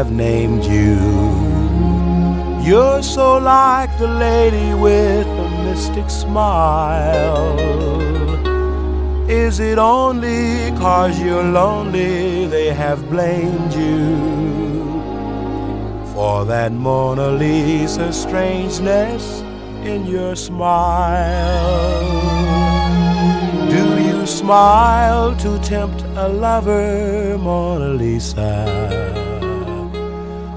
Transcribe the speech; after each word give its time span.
have 0.00 0.12
named 0.12 0.64
you. 0.64 0.96
You're 2.66 3.02
so 3.02 3.36
like 3.36 3.90
the 3.98 4.08
lady 4.08 4.72
with 4.72 5.26
a 5.26 5.48
mystic 5.64 6.08
smile. 6.08 7.60
Is 9.28 9.60
it 9.60 9.76
only 9.76 10.70
cause 10.78 11.20
you're 11.20 11.42
lonely 11.42 12.46
they 12.46 12.72
have 12.72 13.10
blamed 13.10 13.74
you 13.74 14.16
for 16.14 16.46
that 16.46 16.72
Mona 16.72 17.32
Lisa 17.32 18.10
strangeness 18.10 19.42
in 19.84 20.06
your 20.06 20.34
smile? 20.34 22.00
Do 23.68 23.84
you 24.08 24.24
smile 24.24 25.36
to 25.44 25.58
tempt 25.58 26.00
a 26.16 26.26
lover, 26.26 27.36
Mona 27.36 27.90
Lisa? 27.90 29.09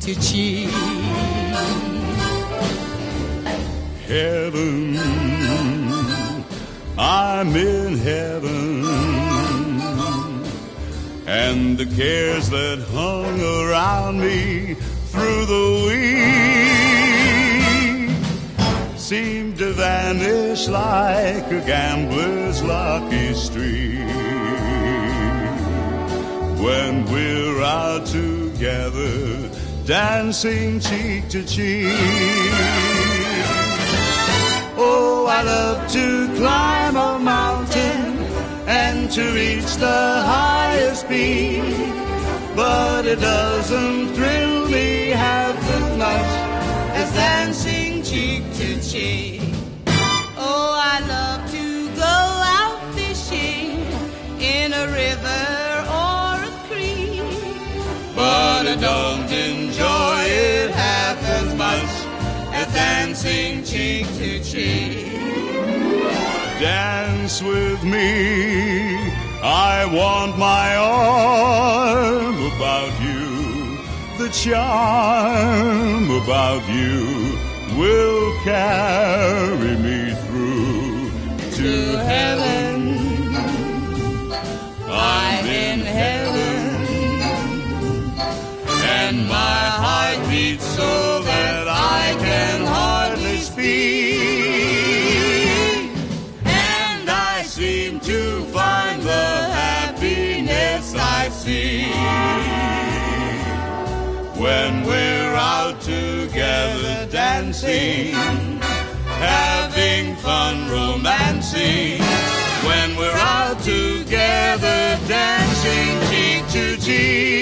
To 0.00 0.14
cheek. 0.20 0.70
heaven. 4.10 4.98
I'm 6.98 7.54
in 7.54 7.96
heaven. 7.98 8.84
And 11.26 11.78
the 11.78 11.86
cares 11.86 12.50
that 12.50 12.80
hung 12.90 13.40
around 13.40 14.18
me 14.20 14.74
through 15.12 15.46
the 15.46 15.84
week 15.86 16.18
seem 18.98 19.56
to 19.58 19.72
vanish 19.72 20.66
like 20.66 21.46
a 21.52 21.62
gambler's 21.64 22.62
lucky 22.62 23.34
streak. 23.34 23.98
When 26.58 27.04
we're 27.06 27.62
out 27.62 28.06
together, 28.06 29.49
dancing 29.90 30.78
cheek 30.78 31.28
to 31.28 31.42
cheek. 31.42 31.88
Oh, 34.78 35.26
I 35.28 35.42
love 35.42 35.90
to 35.90 36.28
climb 36.36 36.94
a 36.94 37.18
mountain 37.18 38.18
and 38.68 39.10
to 39.10 39.22
reach 39.32 39.74
the 39.86 40.02
highest 40.34 41.08
peak. 41.08 41.64
But 42.54 43.04
it 43.04 43.18
doesn't 43.18 44.14
thrill 44.14 44.68
me 44.68 45.08
half 45.08 45.58
as 45.58 45.98
much 45.98 46.30
as 47.00 47.12
dancing 47.14 48.04
cheek 48.04 48.44
to 48.60 48.80
cheek. 48.80 49.42
Oh, 50.38 50.70
I 50.92 51.00
love 51.14 51.50
to 51.50 51.66
go 51.96 52.16
out 52.60 52.78
fishing 52.94 53.82
in 54.38 54.72
a 54.72 54.86
river 55.02 55.46
or 56.04 56.44
a 56.46 56.52
creek. 56.68 57.24
But 58.14 58.68
I 58.68 58.76
don't 58.76 59.19
dancing 63.22 63.62
cheek 63.64 64.06
to 64.16 64.42
cheek. 64.42 65.12
Dance 66.58 67.42
with 67.42 67.84
me. 67.84 68.96
I 69.42 69.86
want 69.92 70.38
my 70.38 70.76
arm 70.76 72.36
about 72.54 72.92
you. 73.02 73.76
The 74.16 74.30
charm 74.30 76.10
about 76.22 76.66
you 76.70 77.38
will 77.78 78.42
carry 78.42 78.99
dancing, 107.60 108.58
having 109.06 110.16
fun 110.16 110.68
romancing. 110.70 112.00
When 112.66 112.96
we're 112.96 113.12
out 113.12 113.58
together 113.60 114.98
dancing 115.06 116.00
cheek 116.10 116.48
to 116.52 116.76
cheek. 116.80 117.39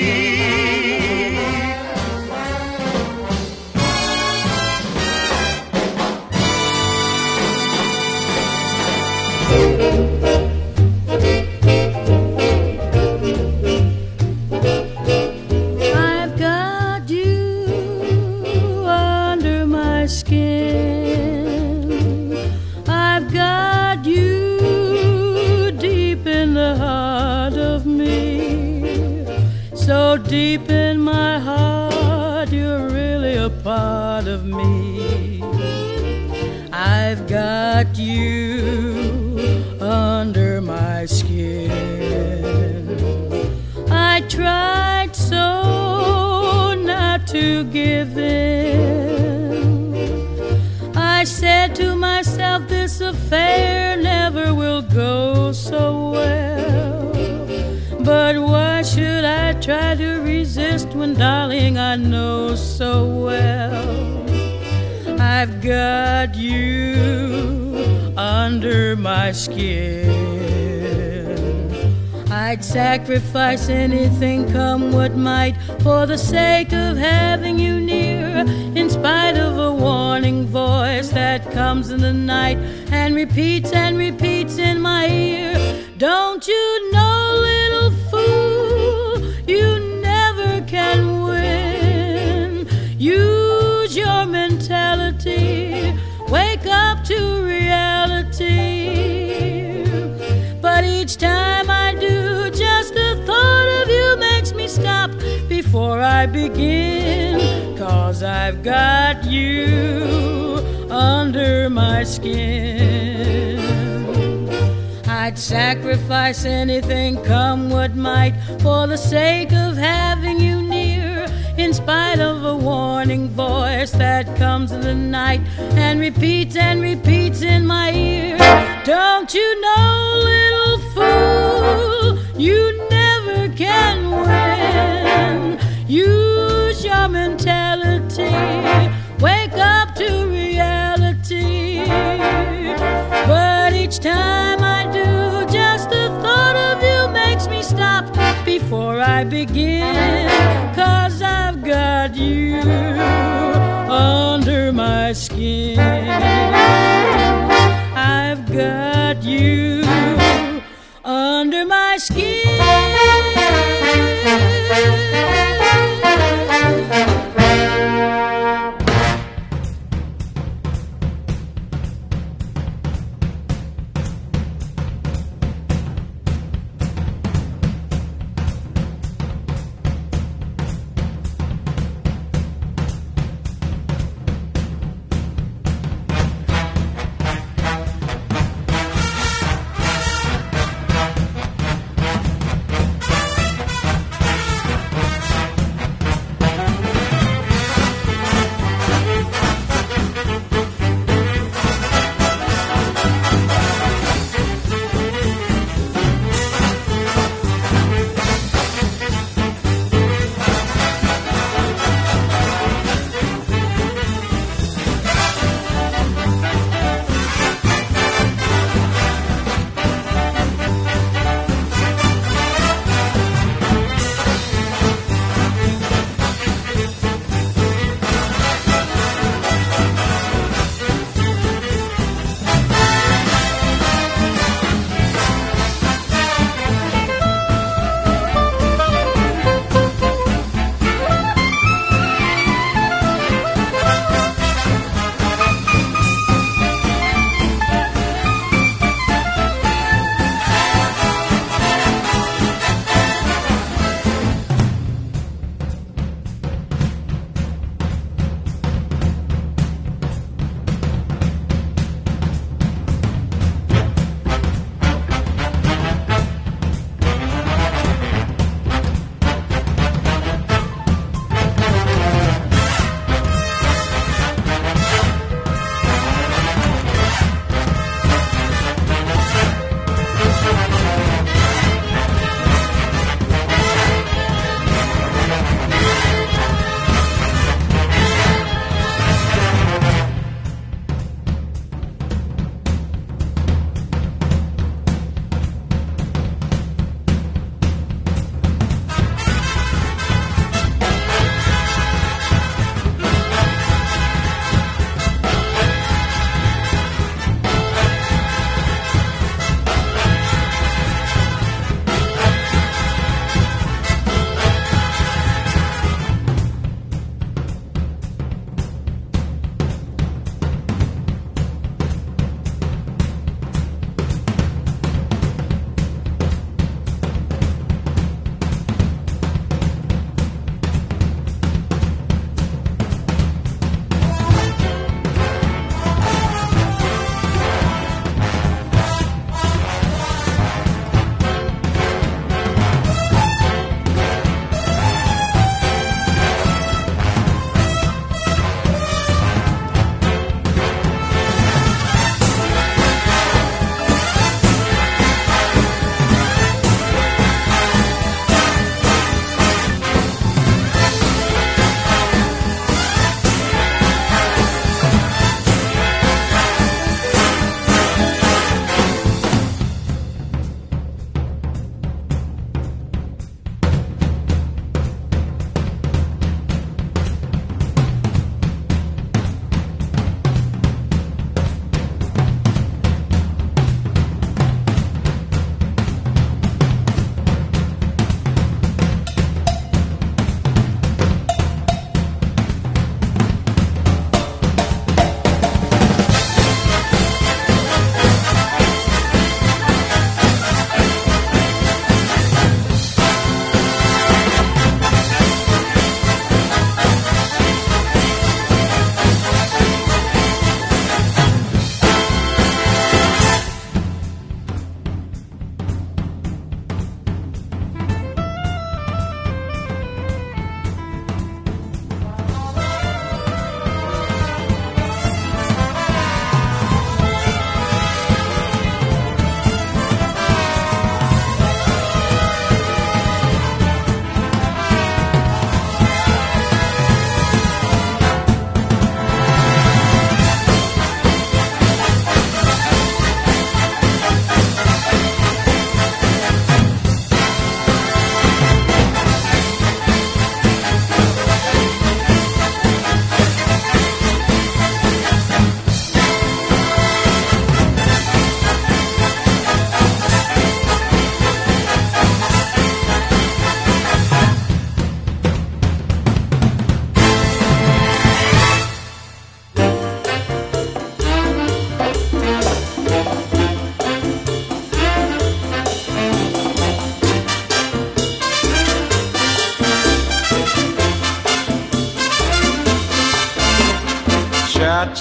When, 60.99 61.15
darling, 61.15 61.79
I 61.79 61.95
know 61.97 62.57
so 62.57 63.07
well? 63.07 64.19
I've 65.21 65.61
got 65.61 66.35
you 66.35 68.13
under 68.17 68.97
my 68.97 69.31
skin. 69.31 70.09
I'd 72.31 72.65
sacrifice 72.65 73.69
anything, 73.69 74.51
come 74.51 74.93
what 74.93 75.17
might, 75.17 75.57
for 75.83 76.07
the 76.07 76.19
sake 76.19 76.73
of 76.73 76.97
having 76.97 77.59
you 77.59 77.81
near. 77.81 78.45
In 78.75 78.91
spite 78.91 79.37
of 79.37 79.59
a 79.59 79.73
warning 79.73 80.47
voice 80.47 81.11
that 81.11 81.51
comes 81.53 81.91
in 81.91 82.01
the 82.01 82.13
night 82.13 82.59
and 82.91 83.15
repeats 83.15 83.73
and 83.73 83.97
repeats 83.97 84.59
in 84.59 84.81
my 84.81 85.09
ear. 85.09 85.85
Don't 85.97 86.47
you 86.47 86.93
know, 86.93 87.68
Use 92.99 93.97
your 93.97 94.27
mentality, 94.27 95.95
wake 96.29 96.67
up 96.67 97.05
to 97.05 97.45
reality. 97.45 98.49
But 100.61 100.83
each 100.83 101.17
time 101.17 101.71
I 101.71 101.95
do, 101.95 102.51
just 102.51 102.95
the 102.95 103.23
thought 103.25 103.83
of 103.83 103.89
you 103.89 104.17
makes 104.17 104.53
me 104.53 104.67
stop 104.67 105.13
before 105.49 106.01
I 106.01 106.27
begin. 106.27 107.79
Cause 107.79 108.25
I've 108.25 108.65
got 108.65 109.25
you 109.25 110.59
under 110.91 111.71
my 111.71 112.03
skin. 112.03 113.61
I'd 115.07 115.39
sacrifice 115.39 116.45
anything, 116.45 117.23
come 117.23 117.71
what 117.71 117.95
might, 117.95 118.35
for 118.61 118.89
the 118.89 118.99
sake 118.99 119.53
of 119.53 119.77
having 119.77 120.41
you 120.41 120.63
near. 120.63 120.78
Spite 121.89 122.21
of 122.21 122.45
a 122.45 122.55
warning 122.55 123.31
voice 123.31 123.93
that 123.93 124.37
comes 124.37 124.73
in 124.73 124.83
the 124.83 124.95
night 124.95 125.41
and 125.59 125.99
repeats 125.99 126.55
and 126.55 126.83
repeats 126.83 127.41
in 127.41 127.67
my 127.67 127.91
ear. 127.93 128.37
Don't 128.85 129.33
you 129.33 129.61
know, 129.63 130.21
little 130.23 130.79
fool, 130.93 132.19
you 132.39 132.87
never 132.91 133.49
can 133.55 134.11
win. 134.11 135.59
Use 135.87 136.85
your 136.85 137.09
mentality, 137.09 138.37
wake 139.19 139.55
up 139.55 139.95
to 139.95 140.27
reality. 140.29 141.87
But 143.27 143.73
each 143.73 144.01
time 144.01 144.58
before 148.59 149.01
I 149.01 149.25
begin. 149.25 150.29
Cause 150.75 151.23
I've 151.23 151.63
got 151.63 152.17
you 152.17 152.61
under 153.89 154.73
my 154.73 155.13
skin. 155.13 155.79
I've 157.95 158.45
got 158.53 159.23
you 159.23 159.85
under 161.05 161.65
my 161.67 161.97
skin. 161.99 162.49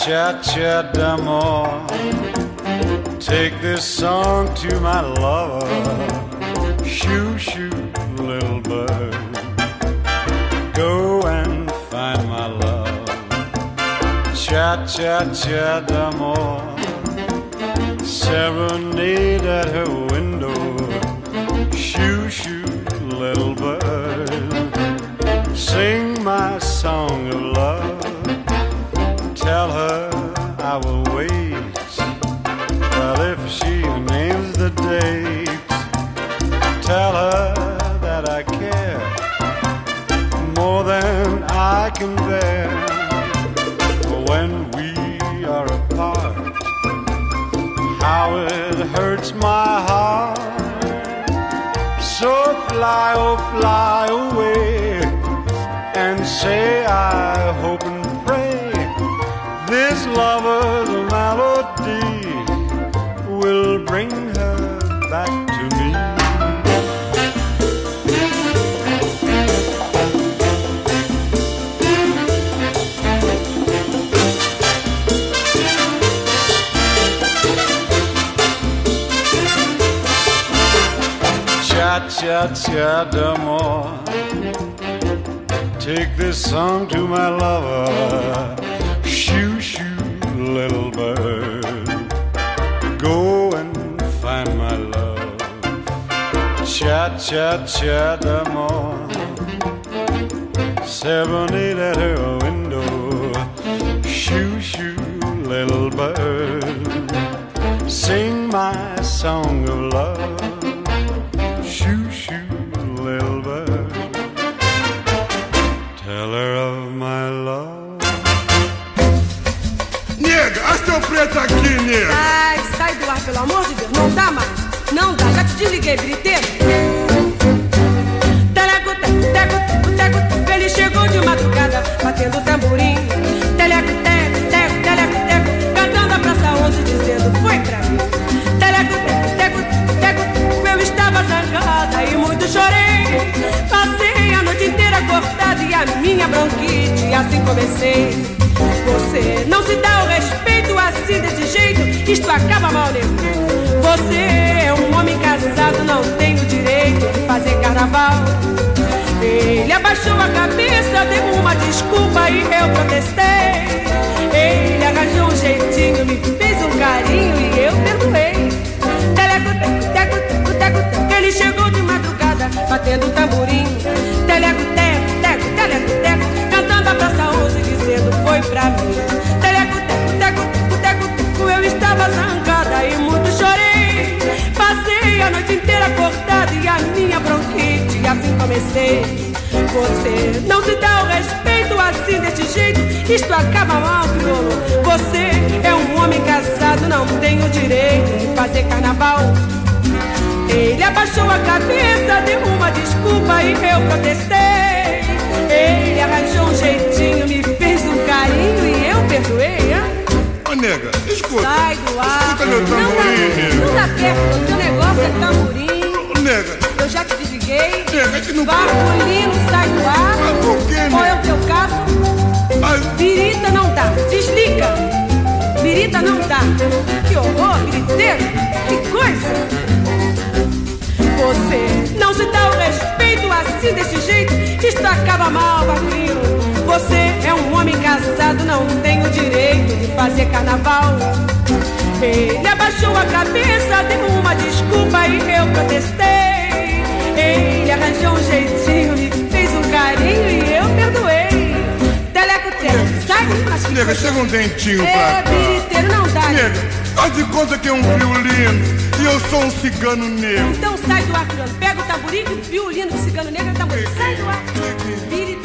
Cha 0.07 0.41
cha 0.41 0.83
d'amour. 0.93 1.85
Take 3.19 3.59
this 3.59 3.83
song 3.83 4.53
to 4.55 4.79
my 4.79 5.01
lover. 5.01 5.67
Shoo 6.85 7.37
shoo, 7.37 7.69
little 8.15 8.61
bird. 8.61 9.15
Go 10.73 11.27
and 11.27 11.69
find 11.91 12.21
my 12.29 12.47
love. 12.47 13.05
Cha 14.33 14.85
cha 14.93 15.15
cha 15.41 15.81
d'amour. 15.81 16.61
Serenade 18.01 19.45
at 19.59 19.67
her 19.75 19.91
window. 20.13 20.56
D'amour. 82.77 84.03
Take 85.79 86.15
this 86.15 86.37
song 86.37 86.87
to 86.89 87.07
my 87.07 87.27
lover. 87.27 88.55
Shoo 89.03 89.59
shoo, 89.59 89.97
little 90.37 90.91
bird. 90.91 91.65
Go 92.99 93.51
and 93.53 93.99
find 94.21 94.55
my 94.59 94.75
love. 94.75 95.37
Cha 96.65 97.17
cha 97.17 97.65
cha 97.65 98.17
d'amour. 98.17 99.09
Serenade 100.85 101.79
at 101.79 101.95
her 101.95 102.37
window. 102.43 103.33
Shoo 104.03 104.61
shoo, 104.61 104.95
little 105.53 105.89
bird. 105.89 106.63
Sing 107.89 108.47
my 108.49 109.01
song 109.01 109.67
of 109.67 109.79
love. 109.93 110.56
Amor 123.47 123.65
de 123.67 123.75
Deus. 123.75 123.91
Não 123.93 124.09
dá 124.11 124.31
mais. 124.31 124.47
Não 124.91 125.15
dá. 125.15 125.31
Já 125.31 125.43
te 125.45 125.55
desliguei, 125.55 125.95
briteiro. 125.97 126.47
Teleco, 128.53 128.91
teco, 129.01 129.19
teco, 129.33 129.57
teco. 129.95 130.51
Ele 130.53 130.69
chegou 130.69 131.07
de 131.07 131.19
madrugada, 131.25 131.83
batendo 132.03 132.41
tamborim. 132.41 132.95
Teleco, 133.57 133.93
teco, 134.03 134.39
teco, 134.51 134.75
teleco, 134.83 135.17
teco. 135.27 135.49
Cantando 135.75 136.13
a 136.13 136.19
Praça 136.19 136.49
11, 136.65 136.83
dizendo, 136.83 137.41
foi 137.41 137.59
pra 137.59 137.77
mim. 137.89 137.97
Teleco, 138.59 138.93
teco, 139.07 139.29
teco, 139.37 139.59
teco. 140.01 140.67
Eu 140.67 140.79
estava 140.79 141.23
zangada 141.23 142.03
e 142.03 142.17
muito 142.17 142.45
chorei. 142.47 143.07
Passei 143.69 144.33
a 144.33 144.43
noite 144.43 144.65
inteira 144.65 144.97
acordada 144.97 145.63
e 145.63 145.73
a 145.73 145.85
minha 146.01 146.27
bronquite, 146.27 147.13
assim 147.13 147.41
comecei. 147.45 148.37
Você 148.85 149.45
não 149.47 149.63
se 149.63 149.75
dá 149.77 150.03
o 150.03 150.07
respeito 150.07 150.77
assim 150.79 151.19
desse 151.21 151.45
jeito, 151.47 151.81
isto 152.09 152.29
acaba 152.29 152.71
mal, 152.71 152.91
nego. 152.91 153.26
Você 153.97 154.67
é 154.67 154.73
um 154.73 154.97
homem 154.97 155.17
casado, 155.19 155.83
não 155.83 156.01
tem 156.17 156.35
o 156.35 156.45
direito 156.45 157.05
de 157.11 157.27
fazer 157.27 157.59
carnaval. 157.61 158.13
Ele 159.21 159.71
abaixou 159.71 160.13
a 160.13 160.29
cabeça, 160.29 161.05
deu 161.05 161.23
uma 161.39 161.55
desculpa 161.55 162.29
e 162.29 162.41
eu 162.41 162.69
protestei. 162.73 163.57
Ele 164.31 164.85
arranjou 164.85 165.27
um 165.27 165.35
jeitinho, 165.35 166.05
me 166.05 166.15
fez 166.37 166.63
um 166.63 166.77
carinho 166.77 167.35
e 167.39 167.59
eu 167.59 167.73
perdoei. 167.83 168.49
Teleco, 169.15 169.51
teco, 169.59 169.79
teco, 169.93 170.17
teco, 170.29 170.51
teco. 170.59 171.13
Ele 171.15 171.31
chegou 171.31 171.69
de 171.71 171.81
madrugada, 171.81 172.49
batendo 172.69 173.09
tamborim. 173.13 173.65
Teleco, 174.27 174.61
teco, 174.75 175.07
teco, 175.23 175.45
teleco, 175.55 175.89
teco. 176.03 176.25
Cantando 176.51 176.89
a 176.89 176.95
praça 176.95 177.29
11, 177.45 177.61
dizendo 177.63 178.11
foi 178.23 178.41
pra 178.43 178.69
mim. 178.69 178.93
Teleco, 179.41 179.77
teco, 179.87 180.07
teco, 180.19 180.41
teco, 180.81 181.07
teco. 181.07 181.49
Eu 181.49 181.63
estava 181.63 182.09
zangada 182.11 182.85
e 182.85 182.95
muito 182.97 183.29
chorei. 183.31 183.66
A 185.27 185.29
noite 185.29 185.55
inteira 185.55 185.87
acordada 185.87 186.53
e 186.53 186.65
a 186.65 186.79
minha 186.95 187.19
bronquite, 187.19 187.99
assim 188.07 188.37
comecei. 188.39 189.01
Você 189.73 190.41
não 190.47 190.63
se 190.63 190.73
dá 190.77 191.03
o 191.03 191.05
respeito 191.07 191.77
assim 191.77 192.21
desse 192.21 192.53
jeito, 192.53 192.79
isto 193.11 193.33
acaba 193.33 193.73
mal, 193.73 194.07
crioulo. 194.07 194.51
Você 194.85 195.31
é 195.67 195.75
um 195.75 196.01
homem 196.01 196.21
casado, 196.21 196.87
não 196.87 197.05
tem 197.19 197.43
o 197.43 197.49
direito 197.49 198.17
de 198.19 198.35
fazer 198.37 198.63
carnaval. 198.69 199.19
Ele 200.49 200.81
abaixou 200.81 201.29
a 201.29 201.39
cabeça, 201.39 202.21
deu 202.25 202.39
uma 202.47 202.71
desculpa 202.71 203.43
e 203.43 203.51
eu 203.51 203.81
protestei. 203.89 204.37
Ele 205.49 205.99
arranjou 205.99 206.45
um 206.45 206.55
jeitinho, 206.55 207.27
me 207.27 207.43
fez 207.43 207.81
um 207.81 207.97
carinho 208.05 208.65
e 208.65 208.89
eu 208.91 209.07
perdoei. 209.09 209.73
hã? 209.73 209.96
Ô, 210.49 210.53
nega, 210.55 210.91
escuta. 211.07 211.41
Sai 211.41 211.75
do 211.77 211.99
ar. 211.99 212.21
Escuta 212.21 212.45
meu 212.45 212.59
não 212.61 212.69
dá, 212.69 212.77
tamborim, 212.77 213.55
não 213.59 213.73
dá 213.75 213.87
perto, 213.95 214.37
o 214.37 214.45
teu 214.45 214.55
negócio 214.57 215.01
é 215.01 215.09
tamborim. 215.19 215.95
Ô, 216.09 216.19
nega, 216.21 216.59
Eu 216.79 216.89
já 216.89 217.03
te 217.03 217.15
desliguei. 217.17 217.85
nega, 217.91 218.21
que 218.21 218.33
não... 218.33 218.45
Barulhino, 218.45 219.33
sai 219.49 219.67
do 219.69 219.87
ar. 219.87 220.17
Mas 220.17 220.45
por 220.45 220.57
quê, 220.67 220.89
Qual 220.89 221.05
é 221.05 221.13
o 221.13 221.17
teu 221.21 221.37
caso? 221.47 221.75
Ai, 222.63 222.79
Birita 222.97 223.49
não 223.51 223.73
dá, 223.75 223.87
desliga. 224.09 224.67
Birita 225.61 226.01
não 226.01 226.19
dá. 226.27 226.39
Que 227.07 227.15
horror, 227.17 227.57
biriteiro. 227.65 228.23
Que 228.69 228.89
coisa. 228.89 229.33
Você 231.17 231.97
não 231.99 232.13
se 232.13 232.25
dá 232.31 232.49
o 232.49 232.57
respeito 232.57 233.27
assim 233.31 233.73
desse 233.73 233.99
jeito. 234.05 234.33
Isto 234.65 234.85
acaba 234.85 235.29
mal, 235.29 235.65
Barulhino. 235.65 236.21
Você 236.65 237.13
é 237.25 237.33
um 237.33 237.53
homem 237.53 237.75
casado, 237.79 238.43
não 238.45 238.65
tem 238.81 238.96
fazer 240.07 240.25
carnaval. 240.27 240.95
Ele 242.01 242.47
abaixou 242.47 242.95
a 242.95 243.05
cabeça, 243.05 243.83
deu 243.89 244.07
uma 244.07 244.33
desculpa 244.35 245.05
e 245.07 245.17
eu 245.35 245.47
protestei. 245.47 246.83
Ele 247.17 247.71
arranjou 247.71 248.13
um 248.13 248.23
jeitinho, 248.23 248.93
me 248.93 249.09
fez 249.29 249.51
um 249.53 249.61
carinho 249.69 250.29
e 250.29 250.55
eu 250.55 250.65
perdoei. 250.75 251.55
Teleco, 252.13 252.51
teleco, 252.61 253.07
sai 253.07 253.25
mas 253.49 253.69
nega, 253.69 253.95
chega 253.95 254.17
um 254.19 254.25
dentinho 254.27 254.81
É, 254.83 254.91
pra 254.91 255.23
cá. 255.23 255.29
biriteiro 255.29 255.87
não 255.93 256.07
dá. 256.07 256.29
Nega, 256.29 256.53
faz 256.95 257.13
de 257.15 257.23
conta 257.25 257.57
que 257.57 257.67
é 257.67 257.73
um 257.73 257.81
violino 257.81 258.65
e 259.01 259.05
eu 259.05 259.19
sou 259.29 259.43
um 259.43 259.51
cigano 259.51 260.07
negro. 260.07 260.47
Então 260.55 260.77
sai 260.87 261.03
do 261.03 261.15
ar. 261.15 261.25
Pega 261.59 261.81
o 261.81 261.83
tamborim, 261.83 262.23
que 262.23 262.33
o 262.33 262.41
violino 262.43 262.91
de 262.91 262.99
cigano 262.99 263.29
negro 263.29 263.49
é 263.49 263.53
tamborim. 263.53 263.85
Sai 263.97 264.15
do 264.15 264.29
ar. 264.29 265.36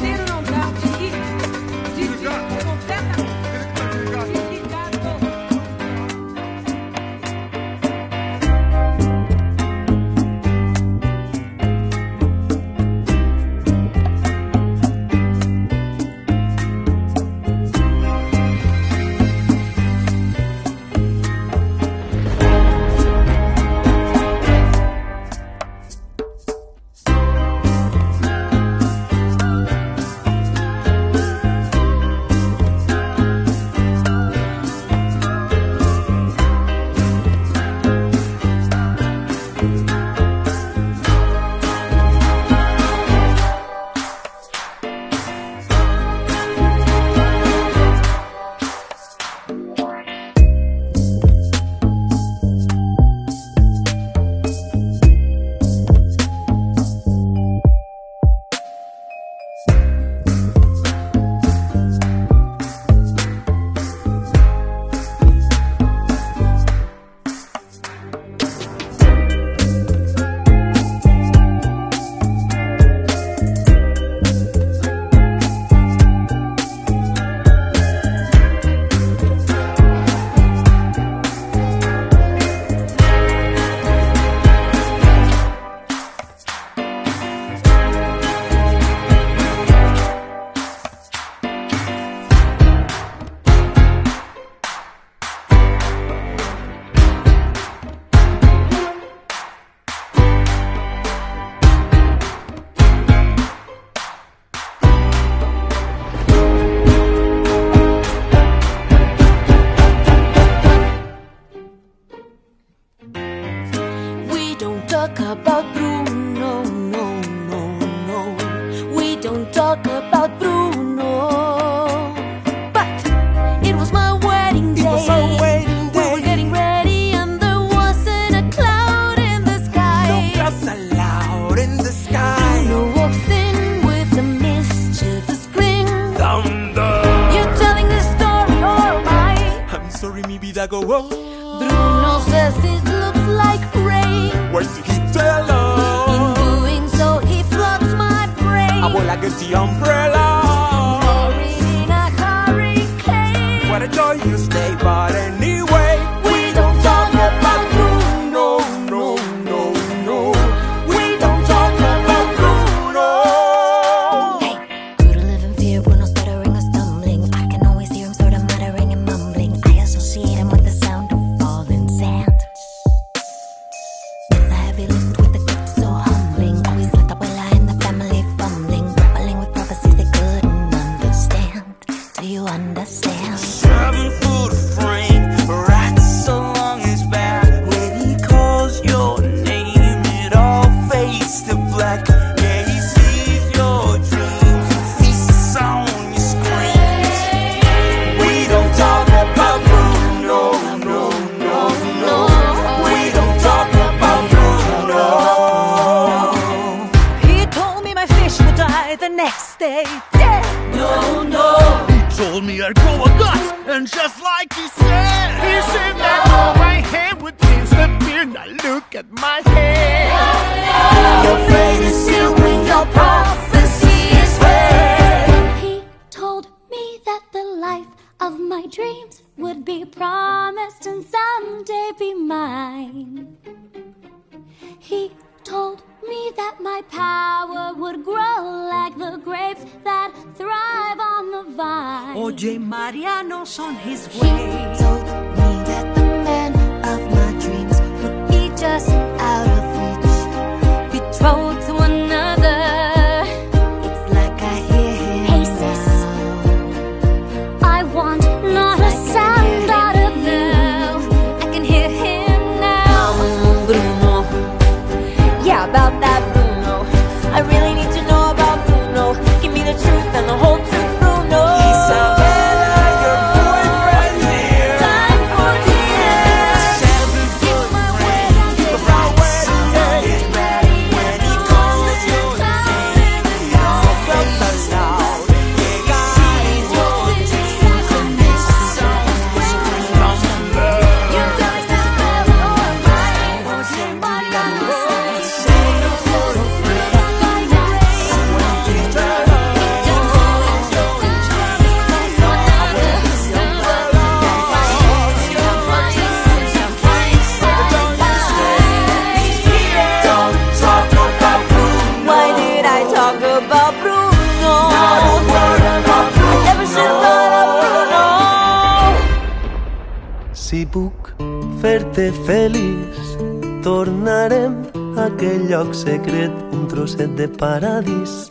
costet 327.03 327.17
de 327.17 327.29
paradís 327.29 328.29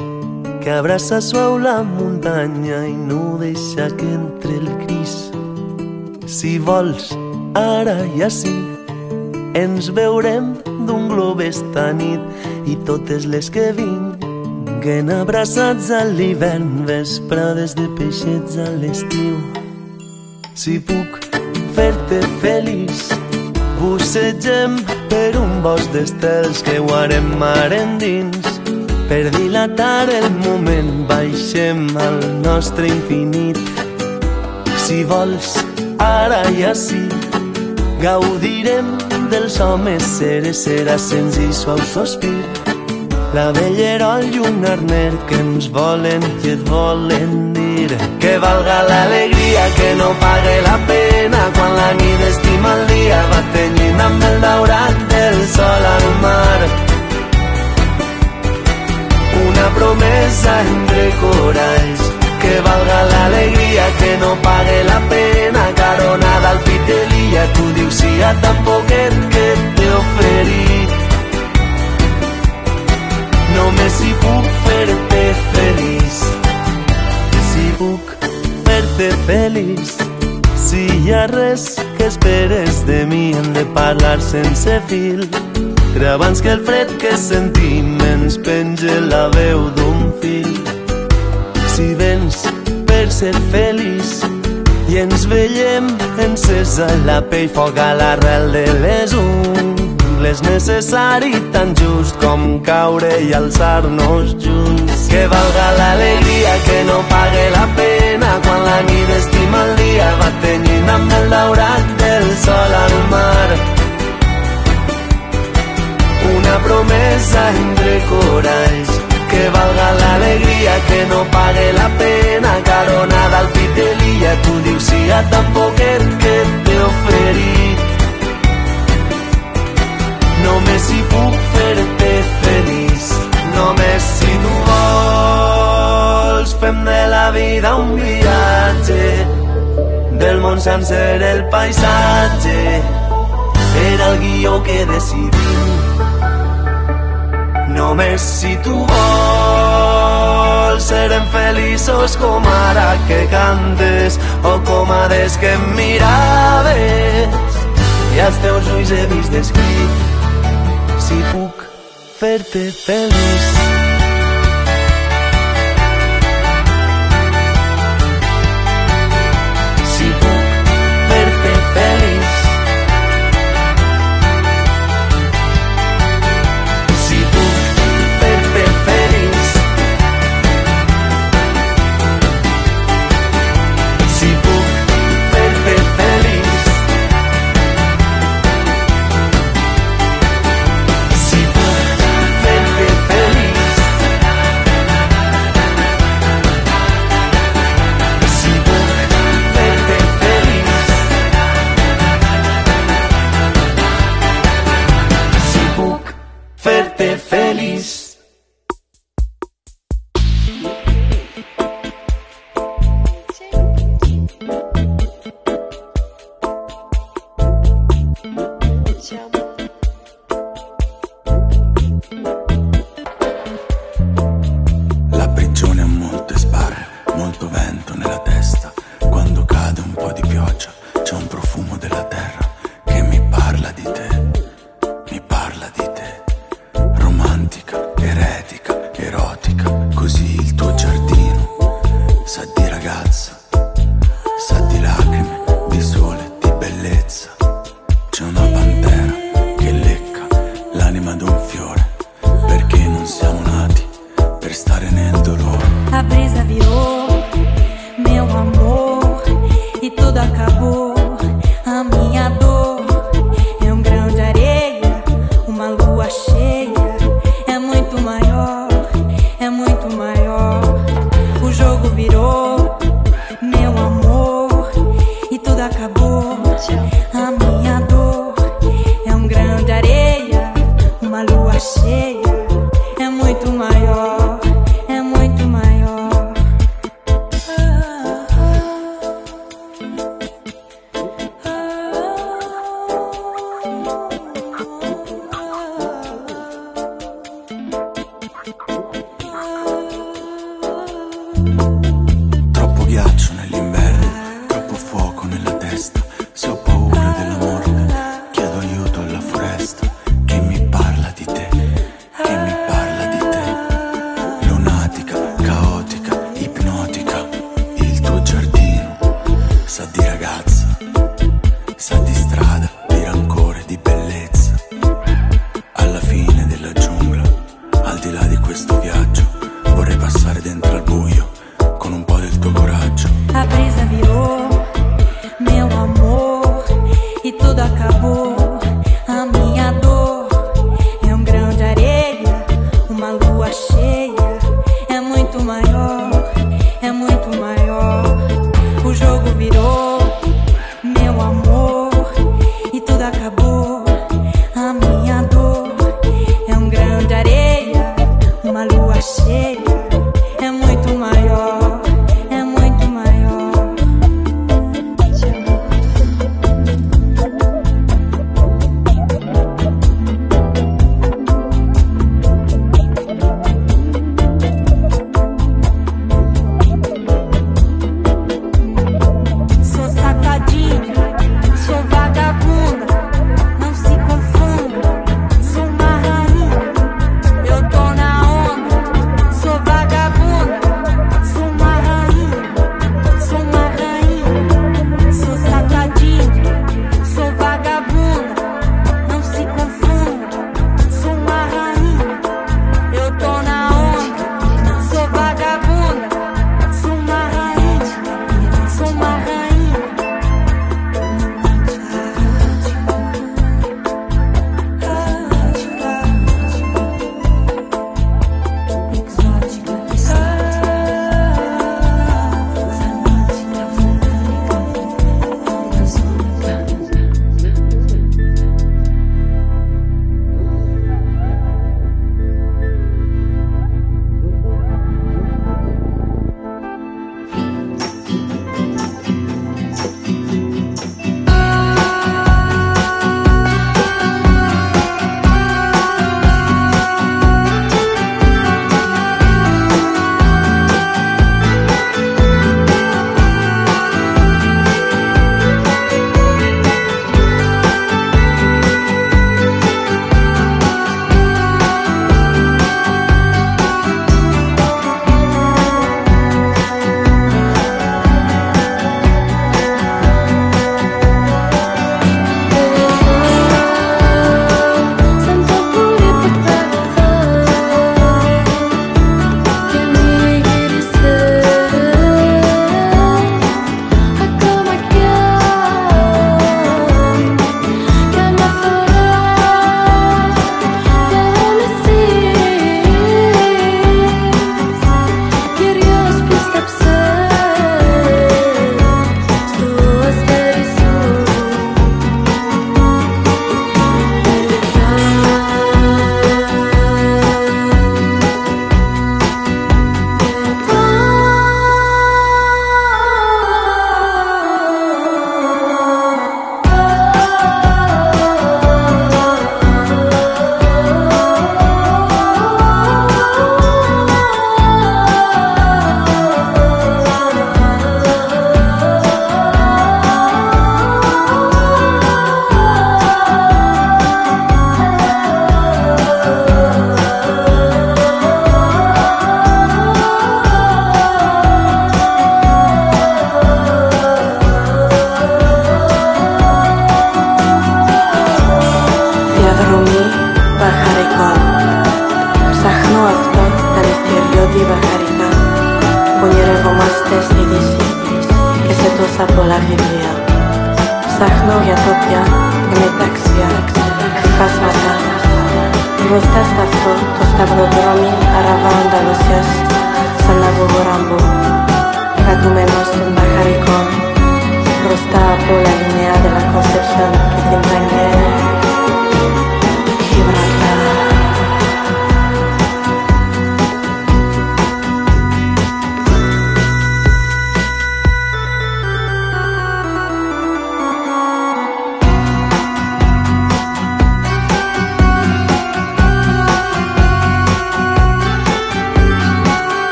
que 0.62 0.70
abraça 0.70 1.20
suau 1.22 1.58
la 1.58 1.84
muntanya 1.84 2.86
i 2.88 2.94
no 2.94 3.38
deixa 3.40 3.90
que 3.90 4.06
entre 4.06 4.56
el 4.56 4.70
gris. 4.86 5.32
Si 6.28 6.60
vols, 6.60 7.12
ara 7.56 8.06
i 8.16 8.24
així, 8.24 8.54
ens 9.56 9.90
veurem 9.90 10.54
d'un 10.88 11.10
glob 11.10 11.42
esta 11.42 11.92
nit 11.94 12.22
i 12.66 12.78
totes 12.86 13.26
les 13.26 13.50
que 13.50 13.72
vinguen 13.74 15.10
abraçats 15.10 15.90
a 15.92 16.06
l'hivern, 16.06 16.86
vesprades 16.86 17.76
de 17.76 17.88
peixets 17.98 18.58
a 18.58 18.70
l'estiu. 18.78 19.36
Si 20.54 20.80
puc 20.80 21.20
fer-te 21.76 22.22
feliç, 22.42 23.10
bussegem 23.82 24.78
per 25.10 25.34
un 25.42 25.62
bosc 25.66 25.90
d'estels 25.92 26.62
que 26.62 26.78
guarem 26.80 27.34
mar 27.42 27.72
endins 27.74 28.40
per 29.12 29.28
dilatar 29.36 30.08
el 30.08 30.30
moment, 30.39 30.91
baixem 31.10 31.82
al 32.00 32.21
nostre 32.45 32.88
infinit. 32.88 33.58
Si 34.86 35.02
vols, 35.10 35.50
ara 36.00 36.38
i 36.56 36.63
així 36.69 37.02
gaudirem 38.00 38.93
dels 39.34 39.58
homes, 39.60 40.06
seré, 40.13 40.54
serà 40.56 40.95
senzill, 40.95 41.52
suau 41.52 41.82
sospir. 41.89 42.38
La 43.36 43.50
vellerol 43.58 44.24
i 44.30 44.39
un 44.47 44.63
arner 44.76 45.12
que 45.28 45.39
ens 45.43 45.67
volen 45.76 46.24
i 46.45 46.54
et 46.54 46.63
volen 46.69 47.52
dir 47.58 47.89
que 48.24 48.38
valga 48.45 48.78
l'alegria, 48.88 49.65
que 49.76 49.89
no 50.00 50.08
pague 50.24 50.56
la 50.69 50.78
pena 50.88 51.43
quan 51.58 51.76
la 51.82 51.91
nit 52.00 52.24
estima 52.30 52.78
el 52.80 52.88
dia 52.93 53.19
va 53.34 53.43
tenint 53.58 54.08
amb 54.08 54.30
el 54.32 54.39
daurat 54.47 55.06
del 55.12 55.43
sol 55.58 55.91
al 55.95 56.10
mar 56.24 56.90
una 59.62 59.76
promesa 59.76 60.62
entre 60.62 61.10
coralls 61.21 62.02
que 62.41 62.62
valga 62.62 63.04
l'alegria, 63.12 63.86
que 64.00 64.17
no 64.17 64.36
pague 64.41 64.84
la 64.86 65.00
pena, 65.10 65.63
caronada 65.76 66.50
al 66.50 66.60
pit 66.65 66.82
de 66.88 67.00
l'illa, 67.10 67.43
tu 67.54 67.65
dius 67.76 67.93
sí 67.93 68.21
a 68.24 68.34
tan 68.41 68.58
poquet 68.65 69.13
que 69.34 69.45
t'he 69.76 69.89
oferit. 70.00 70.89
Només 73.56 73.93
si 74.00 74.12
puc 74.24 74.50
fer-te 74.65 75.24
feliç, 75.54 76.17
si 77.52 77.67
puc 77.78 78.15
fer-te 78.65 79.12
feliç, 79.30 79.93
si 80.58 80.88
hi 81.04 81.13
ha 81.13 81.28
res 81.36 81.76
que 82.00 82.10
esperes 82.10 82.82
de 82.89 83.06
mi, 83.06 83.26
hem 83.38 83.54
de 83.54 83.65
parlar 83.78 84.17
sense 84.34 84.82
fil. 84.88 85.30
Creu 85.93 86.13
abans 86.13 86.41
que 86.41 86.49
el 86.49 86.62
fred 86.63 86.88
que 86.97 87.17
sentim 87.17 87.97
ens 88.13 88.38
penge 88.38 88.93
la 89.12 89.25
veu 89.34 89.65
d'un 89.75 90.06
fill. 90.21 90.54
Si 91.73 91.88
vens 91.99 92.45
per 92.88 93.08
ser 93.12 93.34
feliç 93.51 94.21
i 94.88 95.01
ens 95.04 95.25
veiem 95.32 95.89
encesa 96.25 96.88
la 97.08 97.19
pell 97.34 97.49
foc 97.56 97.77
a 97.80 97.89
l'arrel 97.99 98.47
de 98.56 98.63
les 98.86 99.15
ungles. 99.19 100.41
Necessari 100.47 101.34
tan 101.51 101.75
just 101.75 102.15
com 102.23 102.62
caure 102.63 103.12
i 103.27 103.34
alçar-nos 103.36 104.32
junts. 104.45 105.06
Que 105.12 105.25
valga 105.36 105.67
l'alegria 105.80 106.56
que 106.69 106.80
no 106.88 107.01
pague 107.12 107.45
la 107.58 107.67
pena. 107.75 108.32
Quan 108.47 108.65
la 108.69 108.80
nit 108.88 109.13
estima 109.19 109.67
el 109.67 109.75
dia 109.84 110.10
va 110.23 110.32
tenyint 110.47 110.95
amb 110.95 111.19
el 111.19 111.30
daurat 111.36 111.95
del 112.06 112.27
sol 112.47 112.82
al 112.86 112.99
mar 113.12 113.82
una 116.52 116.64
promesa 116.64 117.50
entre 117.50 118.00
coralls. 118.10 118.90
Que 119.30 119.50
valga 119.50 119.92
l'alegria 120.00 120.74
que 120.88 121.06
no 121.06 121.24
pague 121.32 121.74
la 121.74 121.90
pena. 121.98 122.52
Caronada 122.64 123.40
al 123.40 123.48
pit 123.56 123.76
de 123.76 123.96
l'illa 124.00 124.34
tu 124.42 124.54
dius 124.66 124.84
sí 124.84 125.12
a 125.12 125.22
tan 125.30 125.46
poquet 125.54 126.04
que 126.24 126.36
t'he 126.66 126.78
oferit. 126.92 127.80
Només 130.44 130.82
si 130.90 131.00
puc 131.14 131.34
fer-te 131.56 132.14
feliç. 132.44 133.04
Només 133.56 134.02
si 134.20 134.32
tu 134.44 134.54
vols 134.70 136.56
fem 136.60 136.84
de 136.86 137.02
la 137.16 137.28
vida 137.32 137.76
un 137.76 137.96
viatge. 137.96 139.04
Del 140.22 140.42
món 140.42 140.60
sencer 140.60 141.22
el 141.34 141.46
paisatge. 141.50 142.60
Era 143.92 144.10
el 144.12 144.18
guió 144.20 144.62
que 144.64 144.86
decidim 144.86 146.11
Només 147.82 148.22
si 148.22 148.52
tu 148.63 148.76
vols 148.91 150.84
serem 150.86 151.26
feliços 151.34 152.15
com 152.22 152.48
ara 152.48 152.86
que 153.08 153.28
cantes 153.34 154.20
o 154.44 154.54
com 154.70 154.94
a 154.94 155.08
des 155.10 155.36
que 155.41 155.50
em 155.56 155.67
miraves 155.82 157.60
i 158.15 158.24
als 158.28 158.41
teus 158.46 158.74
ulls 158.78 158.91
he 158.94 159.04
vist 159.15 159.34
escrit 159.44 159.94
si 161.10 161.22
puc 161.34 161.70
fer-te 162.20 162.67
feliç. 162.86 163.81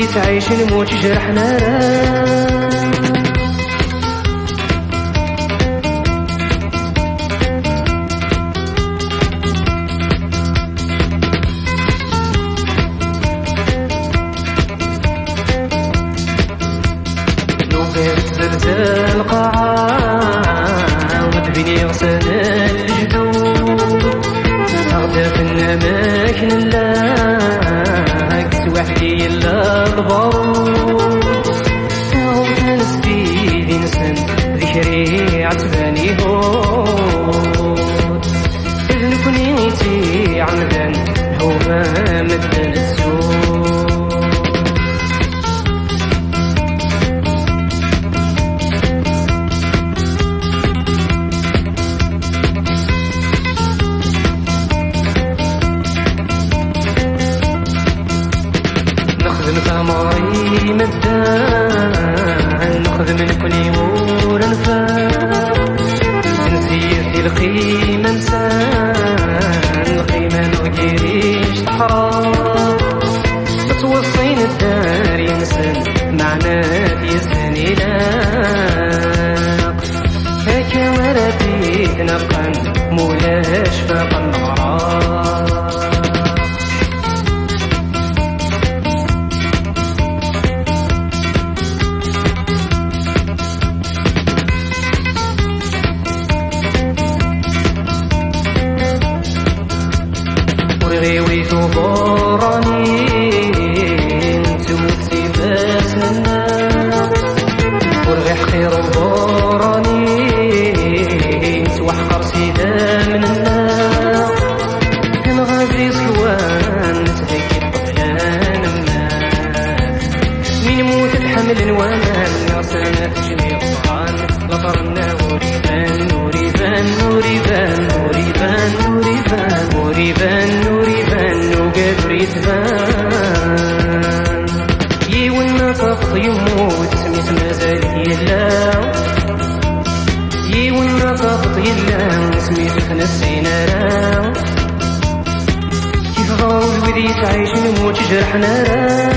تعيش 0.00 0.52
نموت 0.52 0.94
جرحنا. 0.94 1.58
راه 1.58 2.61
غيوي 101.02 101.44
ثبوراني 101.44 103.06
انت 104.36 104.70
وسيباتنا 104.70 106.46
ورغي 108.08 108.34
حقير 108.34 108.70
وبوراني 108.80 109.11
جرحنا. 148.12 148.62
راه 148.62 149.11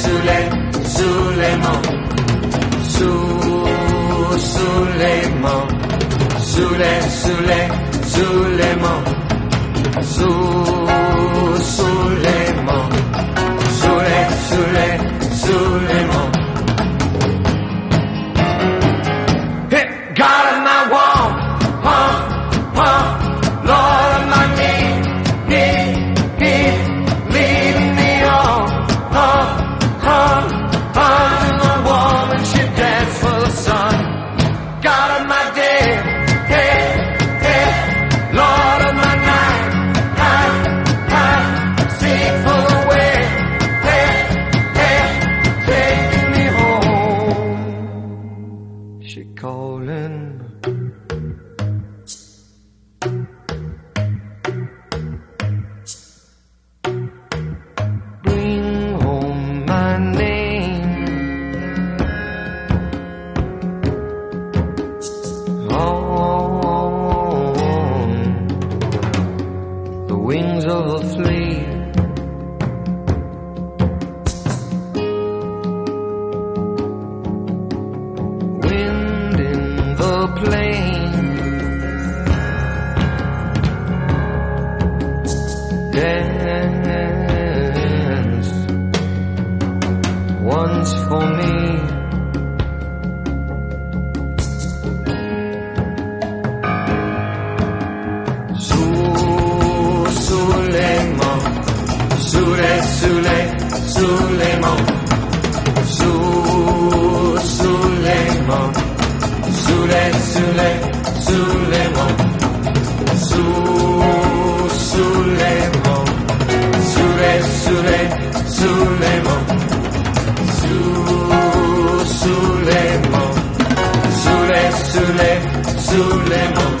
Souley, 0.00 0.44
Souleyman, 0.94 1.82
Sou, 2.94 3.18
Souleyman, 4.52 5.64
Souley, 6.50 6.98
Souley, 7.20 7.64
Souleyman, 8.12 9.00
Sou. 10.14 10.83
Süleyman 108.44 108.72
Süle 109.64 110.12
Süle 110.32 110.80
Süleyman 111.26 112.12
Su 113.28 113.44
Süleyman 114.90 116.06
Süre 116.94 117.42
Süre 117.64 118.00
Süleyman 118.48 119.44
Su 120.60 120.76
Süleyman 122.20 123.32
Süre 124.24 124.72
Süre 124.92 125.42
Süleyman 125.78 126.73